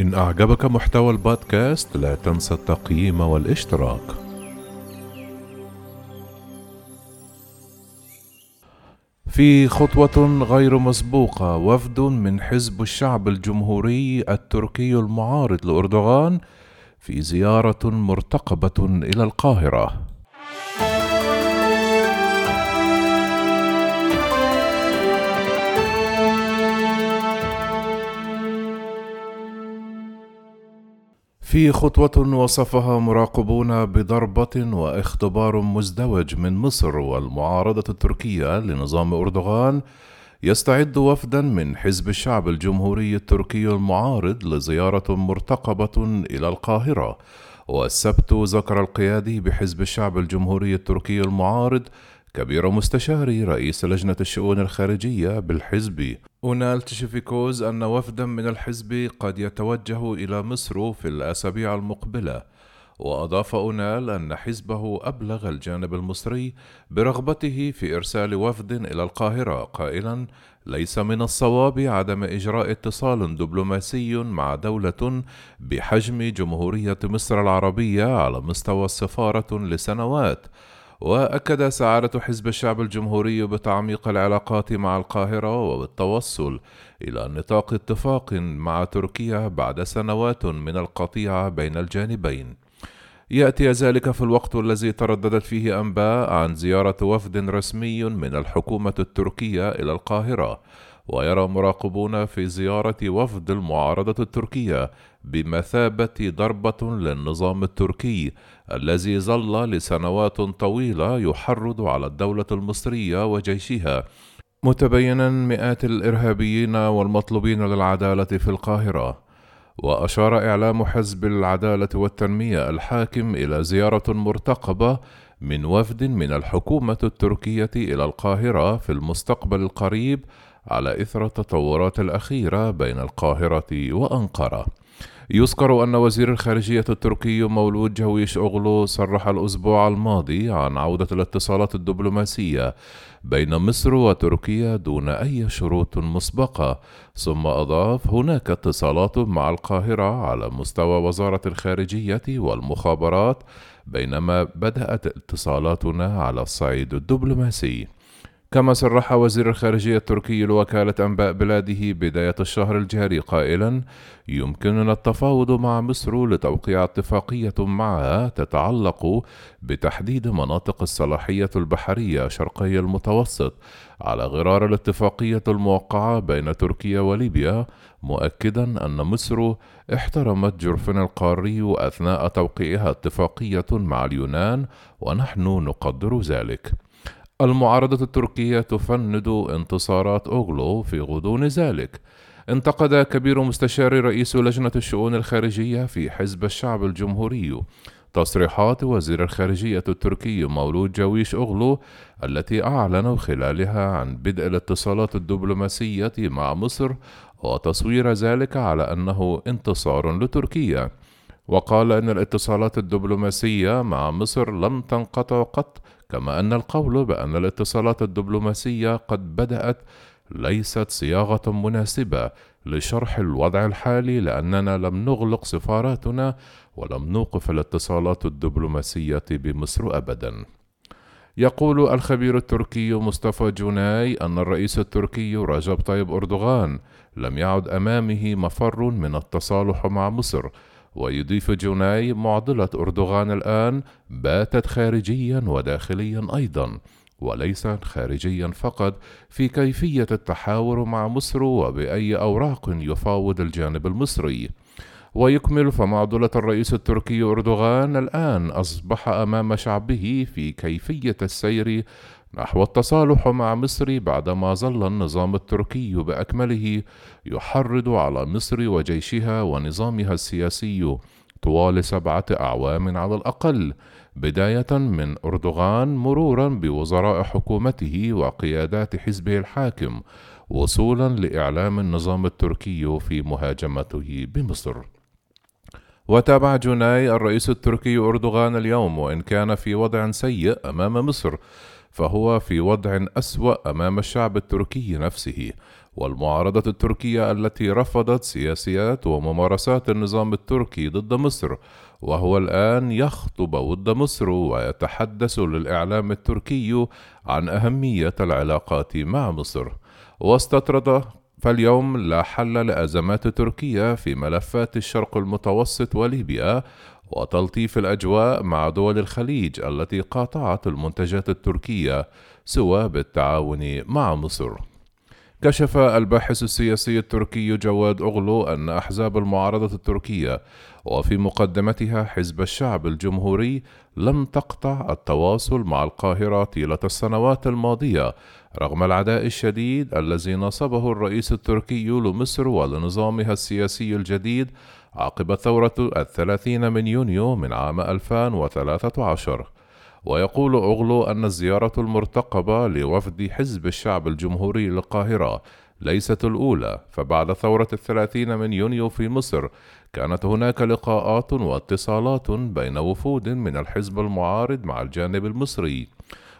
إن 0.00 0.14
أعجبك 0.14 0.64
محتوى 0.64 1.10
البودكاست 1.10 1.96
لا 1.96 2.14
تنسى 2.14 2.54
التقييم 2.54 3.20
والاشتراك. 3.20 4.00
في 9.28 9.68
خطوة 9.68 10.44
غير 10.50 10.78
مسبوقة 10.78 11.56
وفد 11.56 12.00
من 12.00 12.40
حزب 12.40 12.82
الشعب 12.82 13.28
الجمهوري 13.28 14.24
التركي 14.28 14.94
المعارض 14.94 15.66
لأردوغان 15.66 16.40
في 16.98 17.22
زيارة 17.22 17.90
مرتقبة 17.90 18.86
إلى 18.86 19.22
القاهرة. 19.24 20.09
في 31.50 31.72
خطوة 31.72 32.34
وصفها 32.34 32.98
مراقبون 32.98 33.86
بضربة 33.86 34.76
واختبار 34.76 35.60
مزدوج 35.60 36.34
من 36.34 36.56
مصر 36.56 36.96
والمعارضة 36.96 37.84
التركية 37.88 38.58
لنظام 38.58 39.14
أردوغان 39.14 39.80
يستعد 40.42 40.96
وفدا 40.96 41.40
من 41.40 41.76
حزب 41.76 42.08
الشعب 42.08 42.48
الجمهوري 42.48 43.16
التركي 43.16 43.68
المعارض 43.68 44.44
لزيارة 44.44 45.14
مرتقبة 45.14 46.24
إلى 46.30 46.48
القاهرة. 46.48 47.18
والسبت 47.68 48.32
ذكر 48.32 48.80
القيادي 48.80 49.40
بحزب 49.40 49.80
الشعب 49.80 50.18
الجمهوري 50.18 50.74
التركي 50.74 51.20
المعارض 51.20 51.82
كبير 52.34 52.70
مستشاري 52.70 53.44
رئيس 53.44 53.84
لجنة 53.84 54.16
الشؤون 54.20 54.60
الخارجية 54.60 55.38
بالحزب. 55.38 56.16
أونال 56.44 56.82
تشيفيكوز 56.82 57.62
أن 57.62 57.82
وفدا 57.82 58.26
من 58.26 58.48
الحزب 58.48 59.10
قد 59.20 59.38
يتوجه 59.38 60.14
إلى 60.14 60.42
مصر 60.42 60.92
في 60.92 61.08
الأسابيع 61.08 61.74
المقبلة 61.74 62.42
وأضاف 62.98 63.54
أونال 63.54 64.10
أن 64.10 64.36
حزبه 64.36 65.00
أبلغ 65.02 65.48
الجانب 65.48 65.94
المصري 65.94 66.54
برغبته 66.90 67.70
في 67.70 67.96
إرسال 67.96 68.34
وفد 68.34 68.72
إلى 68.72 69.02
القاهرة 69.02 69.64
قائلا 69.64 70.26
ليس 70.66 70.98
من 70.98 71.22
الصواب 71.22 71.78
عدم 71.78 72.24
إجراء 72.24 72.70
اتصال 72.70 73.36
دبلوماسي 73.36 74.16
مع 74.16 74.54
دولة 74.54 75.22
بحجم 75.60 76.22
جمهورية 76.22 76.98
مصر 77.04 77.40
العربية 77.40 78.04
على 78.04 78.40
مستوى 78.40 78.84
السفارة 78.84 79.58
لسنوات 79.58 80.46
وأكد 81.00 81.68
سعادة 81.68 82.20
حزب 82.20 82.48
الشعب 82.48 82.80
الجمهوري 82.80 83.46
بتعميق 83.46 84.08
العلاقات 84.08 84.72
مع 84.72 84.96
القاهرة 84.96 85.60
وبالتوصل 85.60 86.60
إلى 87.02 87.28
نطاق 87.28 87.74
اتفاق 87.74 88.32
مع 88.32 88.84
تركيا 88.84 89.48
بعد 89.48 89.82
سنوات 89.82 90.46
من 90.46 90.76
القطيعه 90.76 91.48
بين 91.48 91.76
الجانبين. 91.76 92.56
يأتي 93.30 93.70
ذلك 93.70 94.10
في 94.10 94.20
الوقت 94.20 94.56
الذي 94.56 94.92
ترددت 94.92 95.42
فيه 95.42 95.80
أنباء 95.80 96.32
عن 96.32 96.54
زيارة 96.54 96.96
وفد 97.02 97.36
رسمي 97.36 98.04
من 98.04 98.34
الحكومة 98.34 98.94
التركية 98.98 99.68
إلى 99.68 99.92
القاهرة. 99.92 100.60
ويرى 101.12 101.48
مراقبون 101.48 102.24
في 102.24 102.46
زيارة 102.46 103.08
وفد 103.08 103.50
المعارضة 103.50 104.22
التركية 104.22 104.90
بمثابة 105.24 106.08
ضربة 106.20 106.96
للنظام 106.96 107.62
التركي 107.62 108.32
الذي 108.72 109.20
ظل 109.20 109.70
لسنوات 109.70 110.40
طويلة 110.40 111.18
يحرض 111.18 111.80
على 111.80 112.06
الدولة 112.06 112.44
المصرية 112.52 113.32
وجيشها. 113.32 114.04
متبينا 114.62 115.30
مئات 115.30 115.84
الإرهابيين 115.84 116.76
والمطلوبين 116.76 117.66
للعدالة 117.66 118.24
في 118.24 118.48
القاهرة. 118.48 119.18
وأشار 119.78 120.38
إعلام 120.38 120.84
حزب 120.84 121.24
العدالة 121.24 121.88
والتنمية 121.94 122.70
الحاكم 122.70 123.34
إلى 123.34 123.64
زيارة 123.64 124.12
مرتقبة 124.12 124.98
من 125.40 125.64
وفد 125.64 126.04
من 126.04 126.32
الحكومة 126.32 126.98
التركية 127.02 127.70
إلى 127.76 128.04
القاهرة 128.04 128.76
في 128.76 128.92
المستقبل 128.92 129.60
القريب 129.60 130.24
على 130.66 131.02
إثر 131.02 131.26
التطورات 131.26 132.00
الأخيرة 132.00 132.70
بين 132.70 132.98
القاهرة 132.98 133.92
وأنقرة. 133.92 134.66
يذكر 135.30 135.84
أن 135.84 135.94
وزير 135.94 136.32
الخارجية 136.32 136.84
التركي 136.88 137.42
مولود 137.42 137.94
جويش 137.94 138.38
أغلو 138.38 138.86
صرح 138.86 139.28
الأسبوع 139.28 139.88
الماضي 139.88 140.50
عن 140.50 140.76
عودة 140.76 141.06
الاتصالات 141.12 141.74
الدبلوماسية 141.74 142.74
بين 143.24 143.56
مصر 143.56 143.94
وتركيا 143.94 144.76
دون 144.76 145.08
أي 145.08 145.48
شروط 145.48 145.98
مسبقة، 145.98 146.80
ثم 147.14 147.46
أضاف: 147.46 148.10
هناك 148.10 148.50
اتصالات 148.50 149.18
مع 149.18 149.50
القاهرة 149.50 150.26
على 150.26 150.48
مستوى 150.48 151.02
وزارة 151.02 151.40
الخارجية 151.46 152.22
والمخابرات، 152.28 153.42
بينما 153.86 154.42
بدأت 154.42 155.06
اتصالاتنا 155.06 156.22
على 156.22 156.42
الصعيد 156.42 156.94
الدبلوماسي. 156.94 157.86
كما 158.54 158.72
صرح 158.72 159.12
وزير 159.12 159.48
الخارجية 159.48 159.96
التركي 159.96 160.44
لوكالة 160.44 160.94
أنباء 161.00 161.32
بلاده 161.32 161.92
بداية 161.92 162.34
الشهر 162.40 162.78
الجاري 162.78 163.18
قائلا 163.18 163.82
يمكننا 164.28 164.92
التفاوض 164.92 165.50
مع 165.50 165.80
مصر 165.80 166.26
لتوقيع 166.26 166.84
اتفاقية 166.84 167.54
معها 167.58 168.28
تتعلق 168.28 169.24
بتحديد 169.62 170.28
مناطق 170.28 170.82
الصلاحية 170.82 171.50
البحرية 171.56 172.28
شرقي 172.28 172.78
المتوسط. 172.78 173.54
على 174.00 174.24
غرار 174.24 174.64
الاتفاقية 174.64 175.42
الموقعة 175.48 176.18
بين 176.18 176.56
تركيا 176.56 177.00
وليبيا 177.00 177.66
مؤكدا 178.02 178.86
أن 178.86 178.96
مصر 178.96 179.54
احترمت 179.94 180.60
جرفنا 180.60 181.02
القاري 181.02 181.74
أثناء 181.78 182.28
توقيعها 182.28 182.90
اتفاقية 182.90 183.66
مع 183.72 184.04
اليونان 184.04 184.66
ونحن 185.00 185.42
نقدر 185.42 186.20
ذلك. 186.20 186.72
المعارضة 187.40 188.04
التركية 188.04 188.60
تفند 188.60 189.28
انتصارات 189.28 190.28
أوغلو 190.28 190.82
في 190.82 191.00
غضون 191.00 191.46
ذلك. 191.46 192.00
انتقد 192.48 193.02
كبير 193.02 193.42
مستشار 193.42 194.04
رئيس 194.04 194.36
لجنة 194.36 194.72
الشؤون 194.76 195.14
الخارجية 195.14 195.86
في 195.86 196.10
حزب 196.10 196.44
الشعب 196.44 196.84
الجمهوري 196.84 197.62
تصريحات 198.12 198.84
وزير 198.84 199.22
الخارجية 199.22 199.84
التركي 199.88 200.44
مولود 200.44 200.92
جويش 200.92 201.34
أوغلو 201.34 201.80
التي 202.24 202.64
أعلنوا 202.64 203.16
خلالها 203.16 203.86
عن 203.86 204.16
بدء 204.16 204.46
الاتصالات 204.46 205.16
الدبلوماسية 205.16 206.12
مع 206.18 206.54
مصر 206.54 206.92
وتصوير 207.42 208.12
ذلك 208.12 208.56
على 208.56 208.82
أنه 208.82 209.42
انتصار 209.46 210.18
لتركيا. 210.18 210.90
وقال 211.50 211.92
إن 211.92 212.10
الاتصالات 212.10 212.78
الدبلوماسية 212.78 213.82
مع 213.82 214.10
مصر 214.10 214.50
لم 214.50 214.80
تنقطع 214.80 215.42
قط 215.42 215.82
كما 216.08 216.40
أن 216.40 216.52
القول 216.52 217.04
بأن 217.04 217.36
الاتصالات 217.36 218.02
الدبلوماسية 218.02 218.96
قد 218.96 219.36
بدأت 219.36 219.82
ليست 220.30 220.90
صياغة 220.90 221.50
مناسبة 221.50 222.30
لشرح 222.66 223.18
الوضع 223.18 223.66
الحالي 223.66 224.20
لأننا 224.20 224.76
لم 224.78 225.04
نغلق 225.04 225.44
سفاراتنا 225.44 226.36
ولم 226.76 227.12
نوقف 227.12 227.50
الاتصالات 227.50 228.26
الدبلوماسية 228.26 229.24
بمصر 229.30 229.96
أبدا. 229.96 230.44
يقول 231.36 231.94
الخبير 231.94 232.36
التركي 232.36 232.94
مصطفى 232.94 233.50
جوناي 233.50 234.14
أن 234.14 234.38
الرئيس 234.38 234.78
التركي 234.78 235.36
رجب 235.36 235.80
طيب 235.80 236.10
أردوغان 236.12 236.78
لم 237.16 237.38
يعد 237.38 237.68
أمامه 237.68 238.34
مفر 238.34 238.82
من 238.82 239.14
التصالح 239.14 239.86
مع 239.86 240.10
مصر 240.10 240.48
ويضيف 240.94 241.50
جوناي 241.50 242.12
معضلة 242.12 242.68
أردوغان 242.74 243.30
الآن 243.30 243.82
باتت 244.10 244.66
خارجيا 244.66 245.42
وداخليا 245.46 246.26
أيضا 246.36 246.78
وليس 247.20 247.66
خارجيا 247.66 248.48
فقط 248.48 248.98
في 249.28 249.48
كيفية 249.48 250.06
التحاور 250.10 250.84
مع 250.84 251.08
مصر 251.08 251.42
وبأي 251.42 252.16
أوراق 252.16 252.70
يفاوض 252.78 253.40
الجانب 253.40 253.86
المصري. 253.86 254.50
ويكمل 255.14 255.72
فمعضلة 255.72 256.30
الرئيس 256.36 256.74
التركي 256.74 257.22
أردوغان 257.22 257.96
الآن 257.96 258.50
أصبح 258.50 259.08
أمام 259.08 259.56
شعبه 259.56 260.26
في 260.34 260.52
كيفية 260.52 261.16
السير 261.22 261.84
نحو 262.38 262.62
التصالح 262.62 263.28
مع 263.28 263.54
مصر 263.54 263.98
بعدما 263.98 264.54
ظل 264.54 264.86
النظام 264.86 265.34
التركي 265.34 265.94
بأكمله 265.94 266.82
يحرض 267.26 267.88
على 267.88 268.24
مصر 268.26 268.68
وجيشها 268.68 269.42
ونظامها 269.42 270.12
السياسي 270.12 270.96
طوال 271.42 271.84
سبعة 271.84 272.24
أعوام 272.30 272.96
على 272.96 273.14
الأقل 273.14 273.74
بداية 274.16 274.66
من 274.78 275.14
أردوغان 275.24 275.96
مرورا 275.96 276.48
بوزراء 276.48 277.22
حكومته 277.22 278.12
وقيادات 278.12 278.96
حزبه 278.96 279.38
الحاكم 279.38 280.00
وصولا 280.50 281.08
لإعلام 281.08 281.80
النظام 281.80 282.26
التركي 282.26 282.98
في 283.00 283.22
مهاجمته 283.22 284.26
بمصر. 284.34 284.76
وتابع 286.08 286.56
جوناي 286.56 287.10
الرئيس 287.10 287.50
التركي 287.50 287.98
أردوغان 287.98 288.56
اليوم 288.56 288.98
وإن 288.98 289.20
كان 289.20 289.54
في 289.54 289.74
وضع 289.74 290.10
سيء 290.10 290.68
أمام 290.68 290.92
مصر 290.92 291.36
فهو 291.90 292.38
في 292.40 292.60
وضع 292.60 292.98
أسوأ 293.16 293.70
أمام 293.70 293.98
الشعب 293.98 294.36
التركي 294.36 294.96
نفسه 294.98 295.52
والمعارضة 295.96 296.70
التركية 296.70 297.30
التي 297.30 297.70
رفضت 297.70 298.24
سياسيات 298.24 299.06
وممارسات 299.06 299.90
النظام 299.90 300.32
التركي 300.32 300.88
ضد 300.88 301.14
مصر 301.14 301.56
وهو 302.02 302.38
الآن 302.38 302.92
يخطب 302.92 303.54
ود 303.54 303.90
مصر 303.90 304.30
ويتحدث 304.30 305.38
للإعلام 305.38 306.12
التركي 306.12 306.86
عن 307.26 307.48
أهمية 307.48 308.14
العلاقات 308.20 308.96
مع 308.96 309.30
مصر. 309.30 309.68
واستطرد 310.20 311.04
فاليوم 311.38 311.96
لا 311.96 312.22
حل 312.22 312.66
لأزمات 312.66 313.28
تركيا 313.28 313.94
في 313.94 314.14
ملفات 314.14 314.76
الشرق 314.76 315.16
المتوسط 315.16 315.96
وليبيا 315.96 316.62
وتلطيف 317.10 317.78
الأجواء 317.78 318.42
مع 318.42 318.68
دول 318.68 318.98
الخليج 318.98 319.60
التي 319.60 320.00
قاطعت 320.00 320.66
المنتجات 320.66 321.28
التركية 321.28 322.08
سوى 322.44 322.88
بالتعاون 322.88 323.82
مع 323.86 324.14
مصر. 324.14 324.50
كشف 325.42 325.76
الباحث 325.76 326.42
السياسي 326.42 326.98
التركي 326.98 327.56
جواد 327.56 328.02
أغلو 328.02 328.42
أن 328.42 328.68
أحزاب 328.68 329.18
المعارضة 329.18 329.74
التركية 329.74 330.40
وفي 330.84 331.16
مقدمتها 331.16 332.04
حزب 332.04 332.40
الشعب 332.40 332.86
الجمهوري 332.86 333.62
لم 333.96 334.24
تقطع 334.24 334.86
التواصل 334.90 335.60
مع 335.60 335.84
القاهرة 335.84 336.44
طيلة 336.44 336.78
السنوات 336.84 337.46
الماضية 337.46 338.14
رغم 338.62 338.82
العداء 338.82 339.26
الشديد 339.26 339.94
الذي 339.94 340.34
نصبه 340.34 340.92
الرئيس 340.92 341.32
التركي 341.32 341.88
لمصر 341.88 342.48
ولنظامها 342.48 343.32
السياسي 343.32 343.96
الجديد 343.96 344.50
عقب 344.94 345.34
ثورة 345.34 345.74
الثلاثين 345.78 346.72
من 346.72 346.86
يونيو 346.86 347.36
من 347.36 347.52
عام 347.52 347.80
2013 347.80 349.46
ويقول 350.04 350.56
أغلو 350.56 351.02
أن 351.02 351.24
الزيارة 351.24 351.72
المرتقبة 351.78 352.66
لوفد 352.68 353.30
حزب 353.30 353.66
الشعب 353.66 354.08
الجمهوري 354.08 354.68
للقاهرة 354.68 355.42
ليست 355.80 356.24
الأولى 356.24 356.80
فبعد 356.90 357.32
ثورة 357.32 357.68
الثلاثين 357.72 358.38
من 358.38 358.52
يونيو 358.52 358.88
في 358.88 359.08
مصر 359.08 359.48
كانت 359.92 360.24
هناك 360.24 360.62
لقاءات 360.62 361.32
واتصالات 361.32 362.30
بين 362.30 362.78
وفود 362.78 363.28
من 363.28 363.56
الحزب 363.56 363.98
المعارض 363.98 364.64
مع 364.64 364.82
الجانب 364.82 365.26
المصري. 365.26 365.88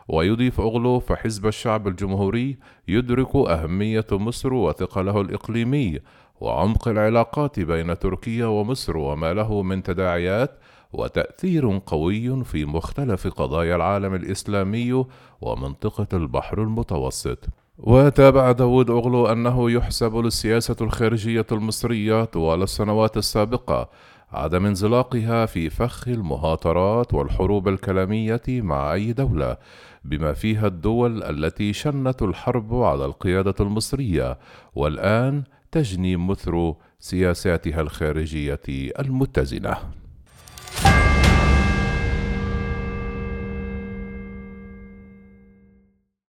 ويضيف 0.08 0.60
أغلو 0.60 0.98
فحزب 0.98 1.46
الشعب 1.46 1.88
الجمهوري 1.88 2.56
يدرك 2.88 3.36
أهمية 3.36 4.06
مصر 4.12 4.54
وثقله 4.54 5.20
الإقليمي 5.20 5.98
وعمق 6.40 6.88
العلاقات 6.88 7.60
بين 7.60 7.98
تركيا 7.98 8.46
ومصر 8.46 8.96
وما 8.96 9.32
له 9.32 9.62
من 9.62 9.82
تداعيات 9.82 10.58
وتأثير 10.92 11.80
قوي 11.86 12.44
في 12.44 12.64
مختلف 12.64 13.26
قضايا 13.26 13.76
العالم 13.76 14.14
الإسلامي 14.14 15.04
ومنطقة 15.40 16.06
البحر 16.12 16.62
المتوسط. 16.62 17.38
وتابع 17.78 18.52
داود 18.52 18.90
أغلو 18.90 19.26
أنه 19.26 19.70
يحسب 19.70 20.16
للسياسة 20.16 20.76
الخارجية 20.80 21.46
المصرية 21.52 22.24
طوال 22.24 22.62
السنوات 22.62 23.16
السابقة 23.16 23.88
عدم 24.32 24.66
انزلاقها 24.66 25.46
في 25.46 25.70
فخ 25.70 26.08
المهاترات 26.08 27.14
والحروب 27.14 27.68
الكلامية 27.68 28.42
مع 28.48 28.92
أي 28.92 29.12
دولة 29.12 29.56
بما 30.04 30.32
فيها 30.32 30.66
الدول 30.66 31.22
التي 31.22 31.72
شنت 31.72 32.22
الحرب 32.22 32.74
على 32.74 33.04
القيادة 33.04 33.54
المصرية 33.60 34.38
والآن 34.74 35.42
تجني 35.72 36.16
مثل 36.16 36.74
سياساتها 36.98 37.80
الخارجية 37.80 38.60
المتزنة. 38.98 39.99